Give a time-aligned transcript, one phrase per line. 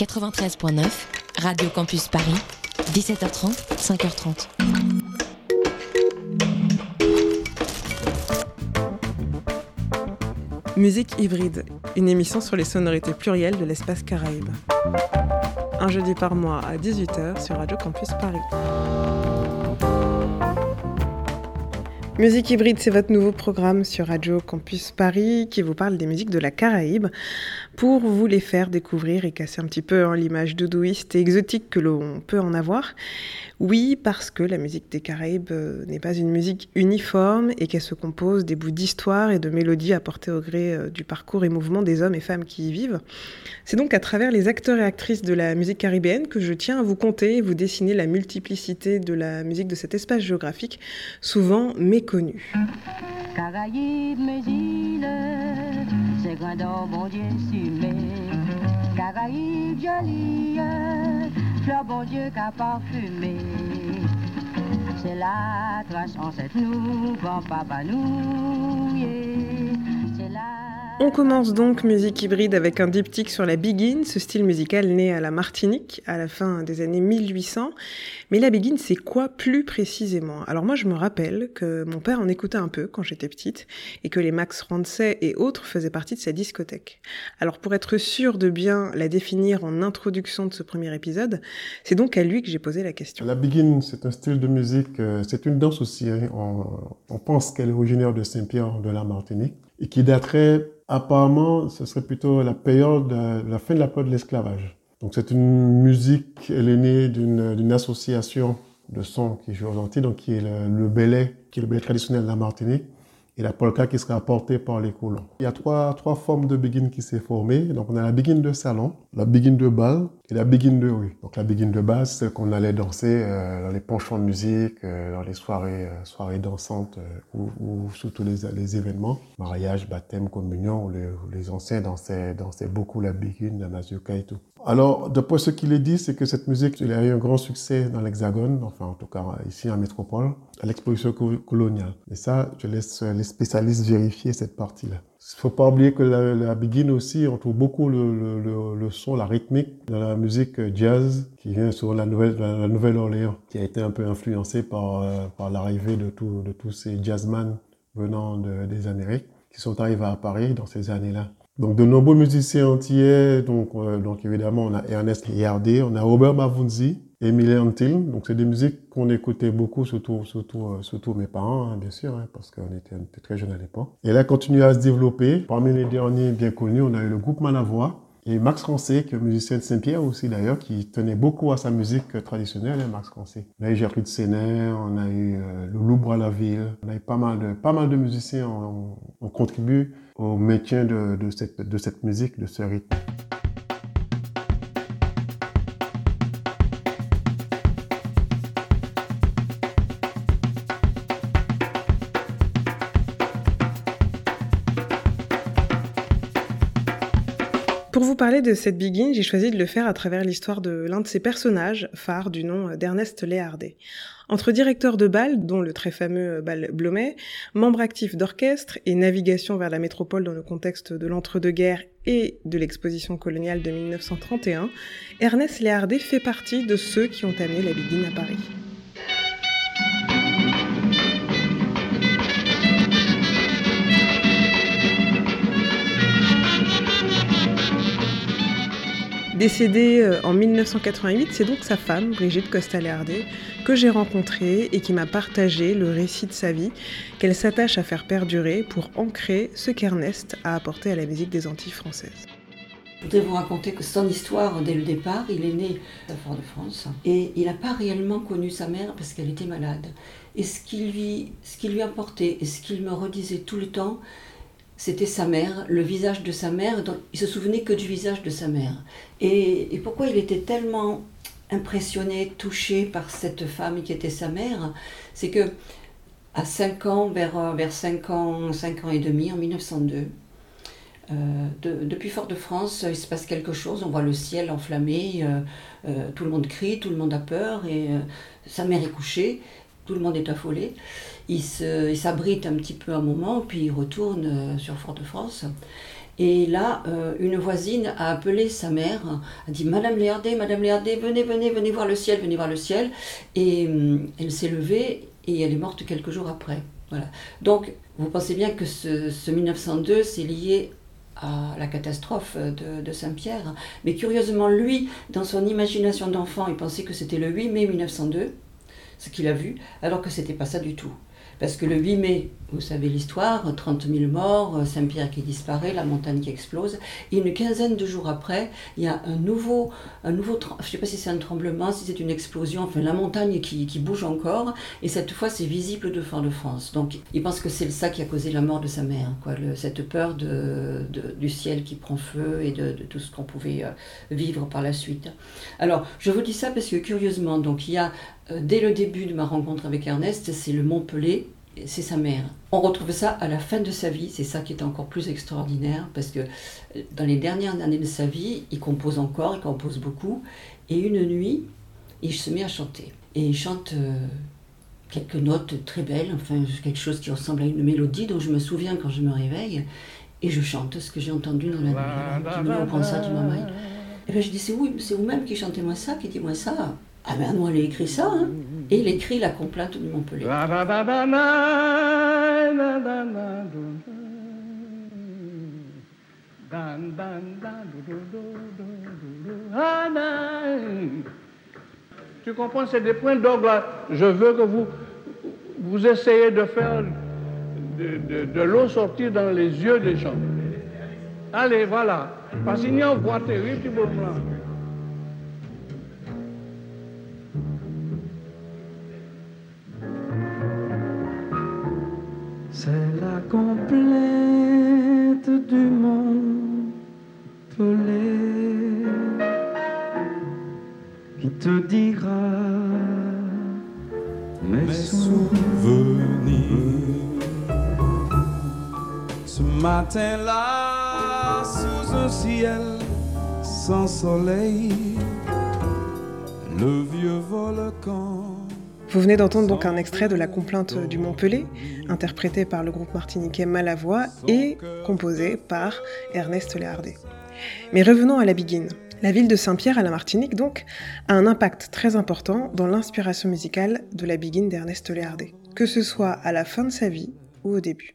[0.00, 0.82] 93.9,
[1.42, 2.32] Radio Campus Paris,
[2.94, 4.48] 17h30, 5h30.
[10.78, 11.66] Musique hybride,
[11.96, 14.48] une émission sur les sonorités plurielles de l'espace Caraïbe.
[15.80, 18.38] Un jeudi par mois à 18h sur Radio Campus Paris.
[22.20, 26.28] Musique hybride, c'est votre nouveau programme sur Radio Campus Paris qui vous parle des musiques
[26.28, 27.06] de la Caraïbe
[27.80, 31.70] pour vous les faire découvrir et casser un petit peu hein, l'image doudouiste et exotique
[31.70, 32.94] que l'on peut en avoir.
[33.58, 37.80] Oui, parce que la musique des Caraïbes euh, n'est pas une musique uniforme et qu'elle
[37.80, 41.48] se compose des bouts d'histoire et de mélodies apportées au gré euh, du parcours et
[41.48, 43.00] mouvement des hommes et femmes qui y vivent.
[43.64, 46.80] C'est donc à travers les acteurs et actrices de la musique caribéenne que je tiens
[46.80, 50.80] à vous compter et vous dessiner la multiplicité de la musique de cet espace géographique,
[51.22, 52.52] souvent méconnu.
[56.22, 57.94] C'est grandeur, bon Dieu, fumé.
[58.96, 60.60] Caraïbes, jolies,
[61.64, 63.36] fleurs, bon Dieu, qu'a parfumé.
[65.02, 68.90] C'est la trace ancêtre nous, grand papa nous,
[70.16, 70.69] c'est la...
[71.02, 75.14] On commence donc musique hybride avec un diptyque sur la biguine, ce style musical né
[75.14, 77.70] à la Martinique à la fin des années 1800.
[78.30, 80.44] Mais la biguine, c'est quoi plus précisément?
[80.44, 83.66] Alors moi, je me rappelle que mon père en écoutait un peu quand j'étais petite
[84.04, 87.00] et que les Max Rancet et autres faisaient partie de sa discothèque.
[87.40, 91.40] Alors pour être sûr de bien la définir en introduction de ce premier épisode,
[91.82, 93.24] c'est donc à lui que j'ai posé la question.
[93.24, 96.10] La biguine, c'est un style de musique, euh, c'est une danse aussi.
[96.10, 96.28] Hein.
[96.34, 96.62] On,
[97.08, 101.86] on pense qu'elle est originaire de Saint-Pierre de la Martinique et qui daterait apparemment, ce
[101.86, 104.76] serait plutôt la période, la fin de la période de l'esclavage.
[105.00, 108.56] Donc c'est une musique, elle est née d'une association
[108.90, 112.22] de sons qui joue aujourd'hui, donc qui est le, le qui est le belay traditionnel
[112.22, 112.84] de la Martinique,
[113.40, 115.24] et la polka qui sera apportée par les colons.
[115.40, 117.60] Il y a trois, trois formes de begin qui s'est formée.
[117.60, 120.90] Donc on a la begin de salon, la begin de bal et la begin de
[120.90, 121.16] rue.
[121.22, 124.84] Donc la begin de base, celle qu'on allait danser euh, dans les penchants de musique,
[124.84, 126.98] euh, dans les soirées, euh, soirées dansantes
[127.32, 132.34] ou, ou surtout les, les événements, mariage, baptême, communion, où les, où les anciens dansaient,
[132.34, 134.38] dansaient beaucoup la begin, la mazurka et tout.
[134.66, 137.38] Alors, d'après ce qu'il est dit, c'est que cette musique, elle a eu un grand
[137.38, 141.94] succès dans l'Hexagone, enfin en tout cas ici en métropole, à l'exposition coloniale.
[142.10, 144.96] Et ça, je laisse les spécialistes vérifier cette partie-là.
[145.18, 148.74] Il faut pas oublier que la, la begin aussi, on trouve beaucoup le, le, le,
[148.74, 153.36] le, son, la rythmique dans la musique jazz qui vient sur la nouvelle, la Nouvelle-Orléans,
[153.48, 157.56] qui a été un peu influencée par, euh, par l'arrivée de, de tous ces jazzmen
[157.94, 161.28] venant de, des Amériques qui sont arrivés à Paris dans ces années-là.
[161.60, 166.00] Donc de nombreux musiciens entiers, donc, euh, donc évidemment on a Ernest Yardé, on a
[166.00, 171.12] Robert Mavunzi, Emilien Antil, donc c'est des musiques qu'on écoutait beaucoup, surtout, surtout, euh, surtout
[171.12, 173.90] mes parents, hein, bien sûr, hein, parce qu'on était, très jeunes à l'époque.
[174.04, 175.40] Et là, continue à se développer.
[175.40, 179.14] Parmi les derniers bien connus, on a eu le groupe Manavoie, et Max Rancé, qui
[179.14, 183.08] est musicien de Saint-Pierre aussi d'ailleurs, qui tenait beaucoup à sa musique traditionnelle, hein, Max
[183.08, 183.46] Rancé.
[183.60, 186.88] On a eu Gertrude Sénère, on a eu euh, le Loubre à la ville, on
[186.88, 189.30] a eu pas mal de, pas mal de musiciens, on, on
[190.16, 192.96] au maintien de, de, cette, de cette musique, de ce rythme.
[208.20, 211.06] Parler de cette begin, j'ai choisi de le faire à travers l'histoire de l'un de
[211.06, 213.78] ses personnages phares du nom d'Ernest Léardet.
[214.28, 217.16] Entre directeur de bal, dont le très fameux bal Blomet,
[217.54, 222.58] membre actif d'orchestre et navigation vers la métropole dans le contexte de l'entre-deux-guerres et de
[222.58, 224.68] l'exposition coloniale de 1931,
[225.20, 228.36] Ernest Léardet fait partie de ceux qui ont amené la begin à Paris.
[239.40, 243.24] Décédée euh, en 1988, c'est donc sa femme, Brigitte Costa-Léardet,
[243.64, 246.70] que j'ai rencontrée et qui m'a partagé le récit de sa vie,
[247.18, 251.46] qu'elle s'attache à faire perdurer pour ancrer ce qu'Ernest a apporté à la musique des
[251.46, 252.26] Antilles françaises.
[252.98, 255.80] Je voudrais vous raconter que son histoire, dès le départ, il est né
[256.10, 259.86] à Fort-de-France et il n'a pas réellement connu sa mère parce qu'elle était malade.
[260.36, 264.00] Et ce qui lui, ce qui lui et ce qu'il me redisait tout le temps,
[264.80, 268.22] c'était sa mère, le visage de sa mère, donc il se souvenait que du visage
[268.22, 268.82] de sa mère.
[269.20, 271.02] Et, pourquoi il était tellement
[271.50, 274.72] impressionné, touché par cette femme qui était sa mère,
[275.12, 275.50] c'est que
[276.32, 280.06] à 5 ans, vers, vers 5 ans, 5 ans et demi, en 1902,
[281.10, 281.14] euh,
[281.60, 285.40] de, depuis Fort-de-France, il se passe quelque chose, on voit le ciel enflammé, euh,
[285.88, 287.88] euh, tout le monde crie, tout le monde a peur, et
[288.46, 289.42] sa mère est couchée,
[289.90, 290.74] tout le monde est affolé.
[291.28, 295.46] Il s'abrite un petit peu un moment, puis il retourne sur Fort-de-France.
[296.20, 299.00] Et là, euh, une voisine a appelé sa mère,
[299.48, 302.56] a dit Madame Léardé, Madame Léardé, venez, venez, venez voir le ciel, venez voir le
[302.56, 302.90] ciel.
[303.34, 306.62] Et hum, elle s'est levée et elle est morte quelques jours après.
[306.90, 307.06] Voilà.
[307.42, 310.70] Donc, vous pensez bien que ce, ce 1902, c'est lié
[311.16, 313.54] à la catastrophe de, de Saint-Pierre.
[313.84, 318.34] Mais curieusement, lui, dans son imagination d'enfant, il pensait que c'était le 8 mai 1902,
[319.00, 320.92] ce qu'il a vu, alors que c'était pas ça du tout.
[321.38, 325.84] Parce que le 8 mai, vous savez l'histoire, 30 000 morts, Saint-Pierre qui disparaît, la
[325.84, 326.78] montagne qui explose.
[327.12, 329.70] Et une quinzaine de jours après, il y a un nouveau,
[330.04, 332.80] un nouveau je ne sais pas si c'est un tremblement, si c'est une explosion, enfin
[332.80, 334.54] la montagne qui, bouge encore.
[334.82, 336.72] Et cette fois, c'est visible de Fort-de-France.
[336.72, 339.12] Donc il pense que c'est ça qui a causé la mort de sa mère,
[339.54, 343.22] cette peur de, de- du ciel qui prend feu et de, de tout ce qu'on
[343.22, 343.70] pouvait euh,
[344.10, 345.08] vivre par la suite.
[345.58, 347.92] Alors, je vous dis ça parce que curieusement, donc il y a
[348.30, 351.09] euh, dès le début de ma rencontre avec Ernest, c'est le Montpellier, et
[351.66, 352.24] c'est sa mère.
[352.52, 355.08] On retrouve ça à la fin de sa vie, c'est ça qui est encore plus
[355.08, 359.40] extraordinaire, parce que euh, dans les dernières années de sa vie, il compose encore, il
[359.40, 360.22] compose beaucoup,
[360.68, 361.44] et une nuit,
[362.02, 362.92] il se met à chanter.
[363.14, 363.92] Et il chante euh,
[364.90, 368.38] quelques notes très belles, enfin quelque chose qui ressemble à une mélodie dont je me
[368.38, 369.64] souviens quand je me réveille,
[370.22, 372.28] et je chante ce que j'ai entendu dans la nuit.
[372.34, 373.10] Tu me prend ça, tu.
[374.08, 376.34] Et bien je dis, c'est vous, c'est vous-même qui chantez moi ça, qui dit moi
[376.34, 376.76] ça?
[377.04, 378.28] Ah ben non, elle a écrit ça, hein.
[378.70, 380.26] Et il écrit la complainte de Montpellier.
[392.22, 393.64] Tu comprends, c'est des points d'orgue là.
[393.90, 394.66] Je veux que vous,
[395.58, 396.84] vous essayez de faire
[397.78, 400.14] de, l'eau sortir dans les yeux des gens.
[401.32, 402.10] Allez, voilà.
[402.44, 403.86] Parce qu'il y a une voix terrible, tu peux
[417.60, 418.86] pelé
[421.20, 422.08] qui te dira
[424.42, 426.46] mes mes souvenirs.
[429.26, 432.62] Ce matin-là, sous un ciel
[433.42, 434.72] sans soleil,
[436.58, 438.36] le vieux volcan.
[438.88, 441.46] Vous venez d'entendre donc un extrait de la complainte du Montpellier,
[441.90, 444.56] interprété par le groupe martiniquais Malavoie et
[444.86, 445.74] composé par
[446.14, 446.96] Ernest Léardé.
[447.72, 448.68] Mais revenons à la Biguine.
[449.02, 450.64] La ville de Saint-Pierre à la Martinique, donc,
[451.08, 455.82] a un impact très important dans l'inspiration musicale de la Biguine d'Ernest Léardé, que ce
[455.82, 457.12] soit à la fin de sa vie
[457.44, 457.94] ou au début.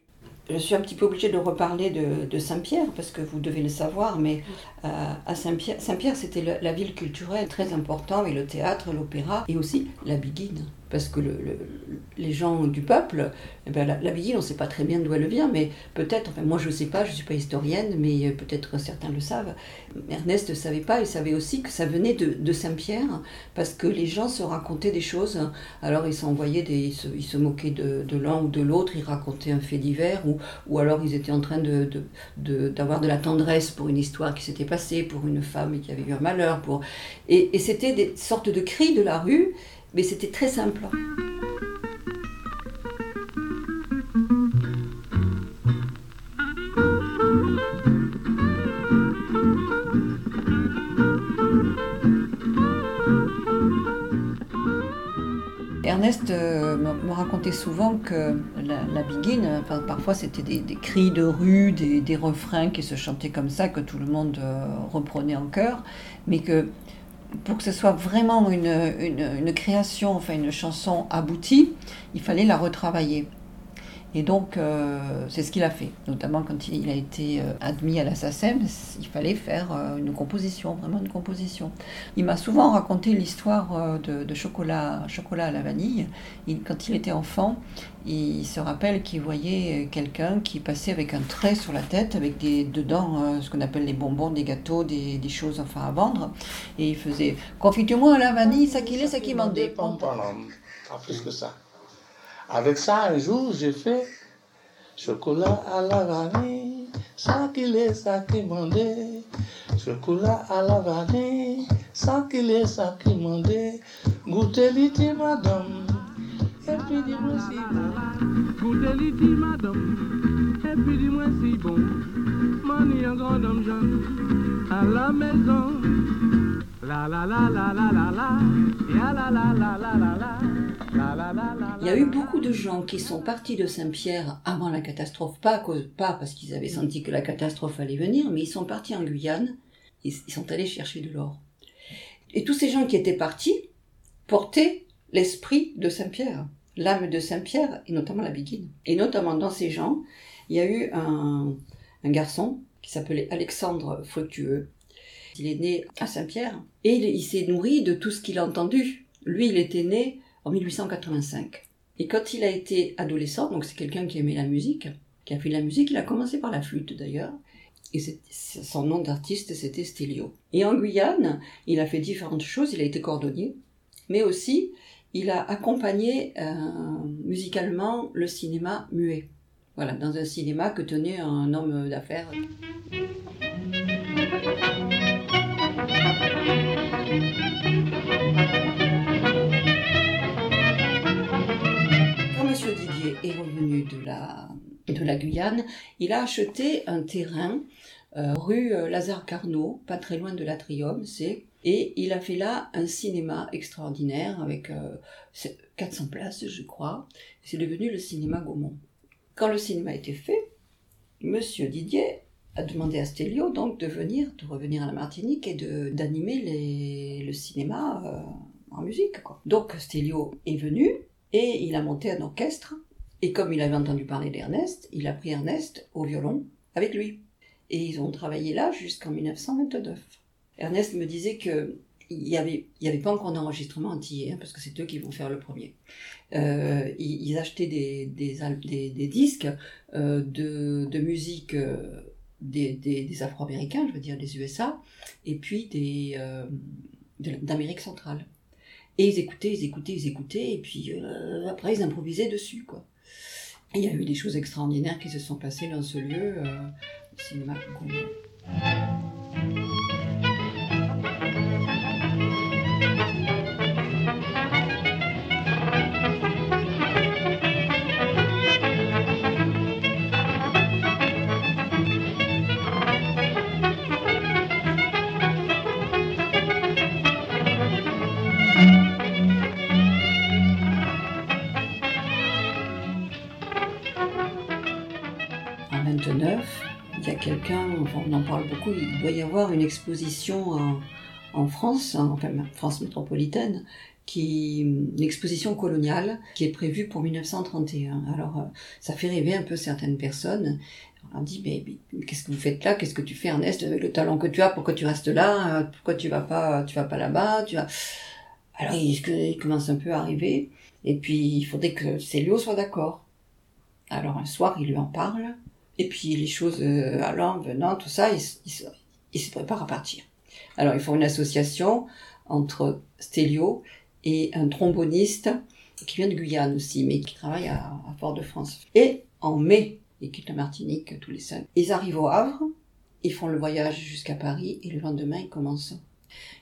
[0.50, 3.70] Je suis un petit peu obligée de reparler de, Saint-Pierre, parce que vous devez le
[3.70, 4.44] savoir, mais
[4.84, 4.88] euh,
[5.26, 9.58] à Saint-Pierre, Saint-Pierre c'était le- la ville culturelle très importante, et le théâtre, l'opéra, et
[9.58, 10.66] aussi la Biguine.
[10.96, 11.60] Parce que le- le-
[12.18, 13.32] les gens du peuple,
[13.68, 13.98] eh ben, la,
[14.34, 16.72] on ne sait pas très bien d'où elle vient, mais peut-être, enfin moi je ne
[16.72, 19.56] sais pas, je ne suis pas historienne, mais euh, peut-être certains le savent.
[20.10, 23.22] Ernest ne savait pas, il savait aussi que ça venait de, Saint-Pierre,
[23.56, 25.52] parce que les gens se racontaient des choses.
[25.82, 29.60] Alors ils s'envoyaient des, ils se, moquaient de, l'un ou de l'autre, ils racontaient un
[29.60, 30.24] fait divers,
[30.70, 31.62] ou, alors ils étaient en train
[32.38, 36.04] d'avoir de, la tendresse pour une histoire qui s'était passée, pour une femme qui avait
[36.04, 36.62] eu un malheur.
[37.28, 39.56] Et c'était des sortes de cris de la rue,
[39.96, 40.82] mais c'était très simple.
[55.86, 62.02] Ernest euh, me, racontait souvent que la, la parfois c'était des, cris de rue, des,
[62.02, 65.84] des refrains qui se chantaient comme ça, que tout le monde euh, reprenait en chœur,
[66.28, 66.68] mais que
[67.44, 71.74] pour que ce soit vraiment une, création, enfin une chanson aboutie,
[72.14, 73.28] il fallait la retravailler.
[74.18, 78.00] Et donc, euh, c'est ce qu'il a fait, notamment quand il a été euh, admis
[78.00, 78.62] à la SACEM,
[78.98, 81.70] il fallait faire euh, une composition, vraiment une composition.
[82.16, 86.08] Il m'a souvent raconté l'histoire de, chocolat, chocolat à la vanille.
[86.48, 87.58] Il- quand il était enfant,
[88.06, 92.38] il se rappelle qu'il voyait quelqu'un qui passait avec un trait sur la tête, avec
[92.38, 96.32] des, dedans ce qu'on appelle les bonbons, des gâteaux, des, choses enfin à vendre.
[96.80, 99.98] Et il faisait Confitez-moi à la vanille, ça qu'il est, ça qu'il m'en dépend.
[99.98, 101.54] Pas plus que ça.
[102.50, 104.06] Avec ça, un jour, j'ai fait
[104.96, 106.88] chocolat à la vanille,
[107.18, 108.44] ça qu'il est, ça qui.
[109.78, 113.82] Chocolat à la vanille, ça qu'il est, ça qui mandé.
[114.28, 115.88] Goûtez l'ité, madame,
[116.68, 118.62] et puis dis-moi si bon.
[118.62, 121.78] Goûtez l'iti, madame, et puis dis-moi si bon.
[122.64, 124.04] Mani un grand homme jeune,
[124.70, 125.82] à la maison.
[126.84, 128.40] La la la la la la la,
[128.94, 130.55] la la la la la la.
[131.82, 135.40] Il y a eu beaucoup de gens qui sont partis de Saint-Pierre avant la catastrophe,
[135.40, 135.64] pas,
[135.98, 139.58] parce qu'ils avaient senti que la catastrophe allait venir, mais ils sont partis en Guyane,
[140.04, 141.38] ils, sont allés chercher de l'or.
[142.34, 143.56] Et tous ces gens qui étaient partis
[144.28, 146.48] portaient l'esprit de Saint-Pierre,
[146.78, 148.70] l'âme de Saint-Pierre, et notamment la biguine.
[148.86, 150.02] Et notamment dans ces gens,
[150.50, 151.56] il y a eu un,
[152.06, 154.70] garçon qui s'appelait Alexandre Fructueux.
[155.38, 159.06] Il est né à Saint-Pierre et il s'est nourri de tout ce qu'il a entendu.
[159.26, 161.68] Lui, il était né en 1885.
[161.98, 164.88] Et quand il a été adolescent, donc c'est quelqu'un qui aimait la musique,
[165.26, 167.34] qui a fait de la musique, il a commencé par la flûte d'ailleurs.
[167.94, 168.00] Et
[168.30, 170.34] son nom d'artiste, c'était Stelio.
[170.54, 172.74] Et en Guyane, il a fait différentes choses.
[172.74, 173.56] Il a été cordonnier,
[174.10, 174.72] mais aussi
[175.14, 176.54] il a accompagné euh,
[177.24, 179.30] musicalement le cinéma muet.
[179.78, 182.30] Voilà, dans un cinéma que tenait un homme d'affaires.
[195.18, 195.66] Guyane,
[196.00, 197.62] il a acheté un terrain
[198.18, 202.36] euh, rue euh, Lazare Carnot, pas très loin de l'Atrium, c'est, et il a fait
[202.36, 204.96] là un cinéma extraordinaire avec euh,
[205.34, 207.08] c'est 400 places, je crois.
[207.44, 208.78] C'est devenu le cinéma Gaumont.
[209.34, 210.52] Quand le cinéma a été fait,
[211.22, 212.22] Monsieur Didier
[212.56, 217.34] a demandé à Stelio donc de venir, de revenir à la Martinique et d'animer le
[217.34, 218.22] cinéma euh,
[218.72, 219.16] en musique.
[219.46, 220.90] Donc Stelio est venu
[221.34, 222.76] et il a monté un orchestre.
[223.22, 226.46] Et comme il avait entendu parler d'Ernest, il a pris Ernest au violon
[226.76, 227.22] avec lui.
[227.70, 230.00] Et ils ont travaillé là jusqu'en 1929.
[230.58, 231.80] Ernest me disait que
[232.10, 235.30] il n'y avait, pas encore d'enregistrement entier, hein, parce que c'est eux qui vont faire
[235.30, 235.74] le premier.
[236.34, 238.06] Euh, ils, achetaient des,
[239.08, 239.48] disques
[239.94, 242.02] euh, de, musique euh,
[242.42, 244.80] des, Afro-Américains, je veux dire des USA,
[245.26, 245.70] et puis
[247.20, 248.26] d'Amérique centrale.
[248.98, 252.86] Et ils écoutaient, ils écoutaient, ils écoutaient, et puis euh, après ils improvisaient dessus, quoi.
[253.74, 256.68] Il y a eu des choses extraordinaires qui se sont passées dans ce lieu, euh,
[257.18, 259.05] cinéma qu'on...
[286.08, 290.80] il y a quelqu'un, on en parle beaucoup, il doit y avoir une exposition
[291.34, 293.66] en, France, en enfin, France métropolitaine,
[294.06, 298.04] qui une exposition coloniale qui est prévue pour 1931.
[298.14, 298.44] Alors euh,
[298.80, 300.60] ça fait rêver un peu certaines personnes.
[301.10, 302.76] On leur dit mais, qu'est-ce que vous faites là?
[302.76, 304.50] Qu'est-ce que tu fais Ernest avec le talent que tu as?
[304.50, 305.58] Pourquoi tu restes là?
[305.58, 307.44] Euh, pourquoi tu vas pas tu vas pas là-bas?
[307.44, 307.66] Tu vas
[308.58, 310.50] alors il, commence un peu à arriver
[310.86, 313.04] et puis il faudrait que Célio soit d'accord.
[313.90, 315.36] Alors un soir il lui en parle
[315.78, 318.64] et puis, les choses euh, allant, venant, tout ça, il, s- il, se-
[319.14, 320.04] il se prépare à partir.
[320.58, 321.88] Alors, ils font une association
[322.28, 323.64] entre Stélio
[324.04, 325.30] et un tromboniste
[325.86, 328.62] qui vient de Guyane aussi, mais qui travaille à, à Fort-de-France.
[328.76, 331.46] Et en mai, ils quittent la Martinique tous les cinq.
[331.56, 332.44] Ils arrivent au Havre,
[333.04, 335.76] ils font le voyage jusqu'à Paris, et le lendemain, ils commencent.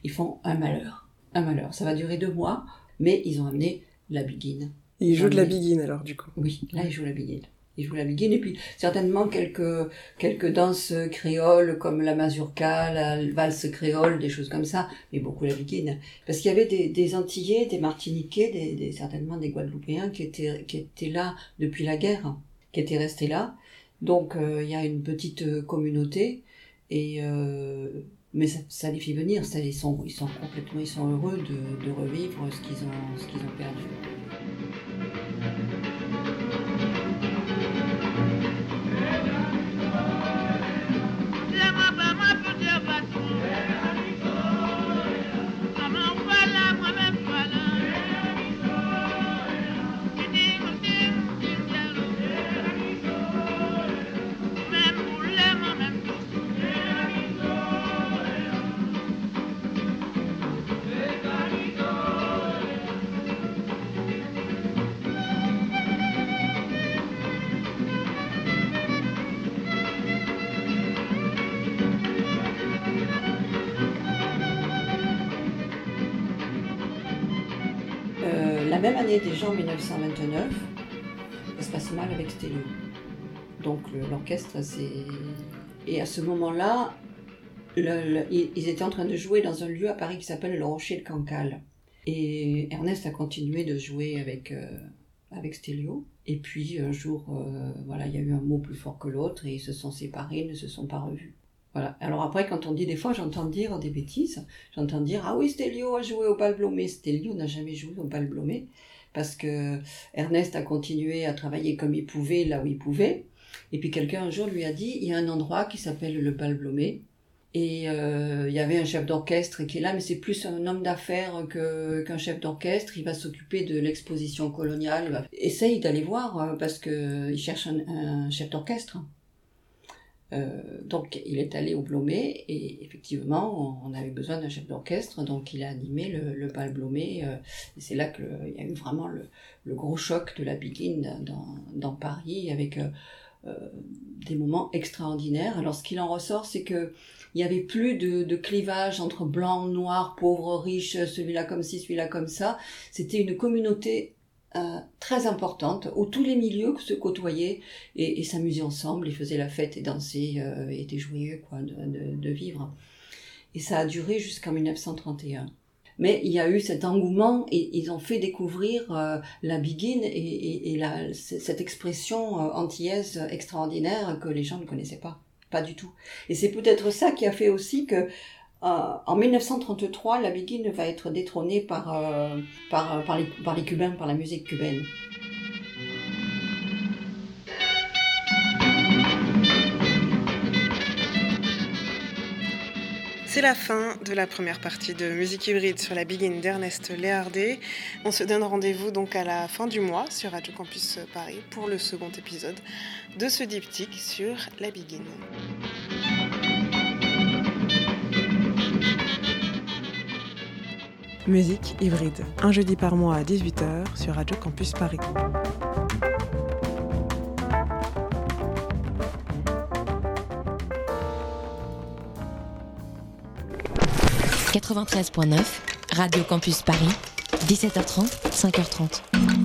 [0.03, 1.07] Ils font un malheur.
[1.33, 1.73] Un malheur.
[1.73, 2.65] Ça va durer deux mois,
[2.99, 4.71] mais ils ont amené la biguine.
[4.99, 6.29] Il joue de la biguine alors du coup.
[6.37, 7.41] oui, là, il joue la biguine.
[7.77, 9.89] Il joue la biguine et puis certainement quelques,
[10.19, 15.45] quelques danses créoles comme la mazurka, la valse créole, des choses comme ça, mais beaucoup
[15.45, 15.97] la biguine.
[16.27, 20.77] Parce qu'il y avait des, des Antillais, des Martiniquais, certainement des Guadeloupéens qui étaient, qui
[20.77, 22.35] étaient là depuis la guerre,
[22.71, 23.55] qui étaient restés là.
[24.01, 26.43] Donc euh, il y a une petite communauté
[26.89, 27.87] et euh,
[28.33, 31.37] mais ça, ça les fait venir, ça, ils, sont, ils sont complètement ils sont heureux
[31.37, 33.83] de, de revivre ce qu'ils ont, ce qu'ils ont perdu.
[78.83, 80.53] Même année déjà en 1929,
[81.55, 82.57] ça se passe mal avec Stélio.
[83.63, 83.79] Donc
[84.11, 85.05] l'orchestre, c'est...
[85.87, 86.93] Et à ce moment-là,
[87.77, 90.97] ils étaient en train de jouer dans un lieu à Paris qui s'appelle le Rocher
[90.97, 91.61] de Cancale.
[92.07, 94.77] Et Ernest a continué de jouer avec, euh,
[95.31, 96.05] avec Stelio.
[96.25, 99.07] Et puis un jour, euh, voilà, il y a eu un mot plus fort que
[99.07, 101.37] l'autre et ils se sont séparés, ils ne se sont pas revus.
[101.73, 101.97] Voilà.
[101.99, 104.45] Alors après, quand on dit des fois, j'entends dire des bêtises.
[104.75, 106.87] J'entends dire ah oui, Stelio a joué au bal Blomé.
[106.87, 108.67] Stelio n'a jamais joué au bal Blomé
[109.13, 109.79] parce que
[110.13, 113.25] Ernest a continué à travailler comme il pouvait là où il pouvait.
[113.71, 116.19] Et puis quelqu'un un jour lui a dit il y a un endroit qui s'appelle
[116.19, 117.01] le bal Blomé
[117.55, 120.65] et euh, il y avait un chef d'orchestre qui est là, mais c'est plus un
[120.65, 122.97] homme d'affaires qu'un chef d'orchestre.
[122.97, 125.27] Il va s'occuper de l'exposition coloniale.
[125.33, 128.97] Essaye d'aller voir euh, parce que il cherche un chef d'orchestre.
[130.33, 135.23] Euh, donc il est allé au Blomé et effectivement on avait besoin d'un chef d'orchestre
[135.23, 137.35] donc il a animé le, le bal Blomé euh,
[137.77, 139.27] et c'est là qu'il y a eu vraiment le,
[139.67, 141.19] gros choc de la begin
[141.75, 143.53] dans, Paris avec euh,
[144.25, 145.57] des moments extraordinaires.
[145.57, 146.93] Alors ce qu'il en ressort c'est que
[147.35, 151.79] il n'y avait plus de, de, clivage entre blanc, noir, pauvre, riche, celui-là comme ci,
[151.79, 152.59] celui-là comme ça.
[152.91, 154.13] C'était une communauté
[154.55, 157.61] euh, très importante où tous les milieux se côtoyaient
[157.95, 162.29] et, s'amusaient ensemble, ils faisaient la fête et dansaient, euh, et étaient joyeux quoi, de,
[162.29, 162.71] vivre.
[163.55, 165.47] Et ça a duré jusqu'en 1931.
[165.99, 170.03] Mais il y a eu cet engouement et ils ont fait découvrir euh, la biguine
[170.03, 170.79] et,
[171.13, 175.19] cette expression antillaise extraordinaire que les gens ne connaissaient pas
[175.53, 175.91] pas du tout.
[176.29, 178.07] Et c'est peut-être ça qui a fait aussi que
[178.63, 182.39] euh, en 1933, la begin va être détrônée par, euh,
[182.69, 184.83] par, les, par les Cubains, par la musique cubaine.
[193.33, 197.59] C'est la fin de la première partie de Musique hybride sur la Begin d'Ernest Léardé.
[198.05, 201.67] On se donne rendez-vous donc à la fin du mois sur Radio Campus Paris pour
[201.67, 202.59] le second épisode
[203.17, 205.01] de ce diptyque sur la Begin.
[211.27, 214.97] Musique hybride, un jeudi par mois à 18h sur Radio Campus Paris.
[224.51, 225.39] 93.9,
[225.93, 226.89] Radio Campus Paris,
[227.47, 229.42] 17h30, 5h30.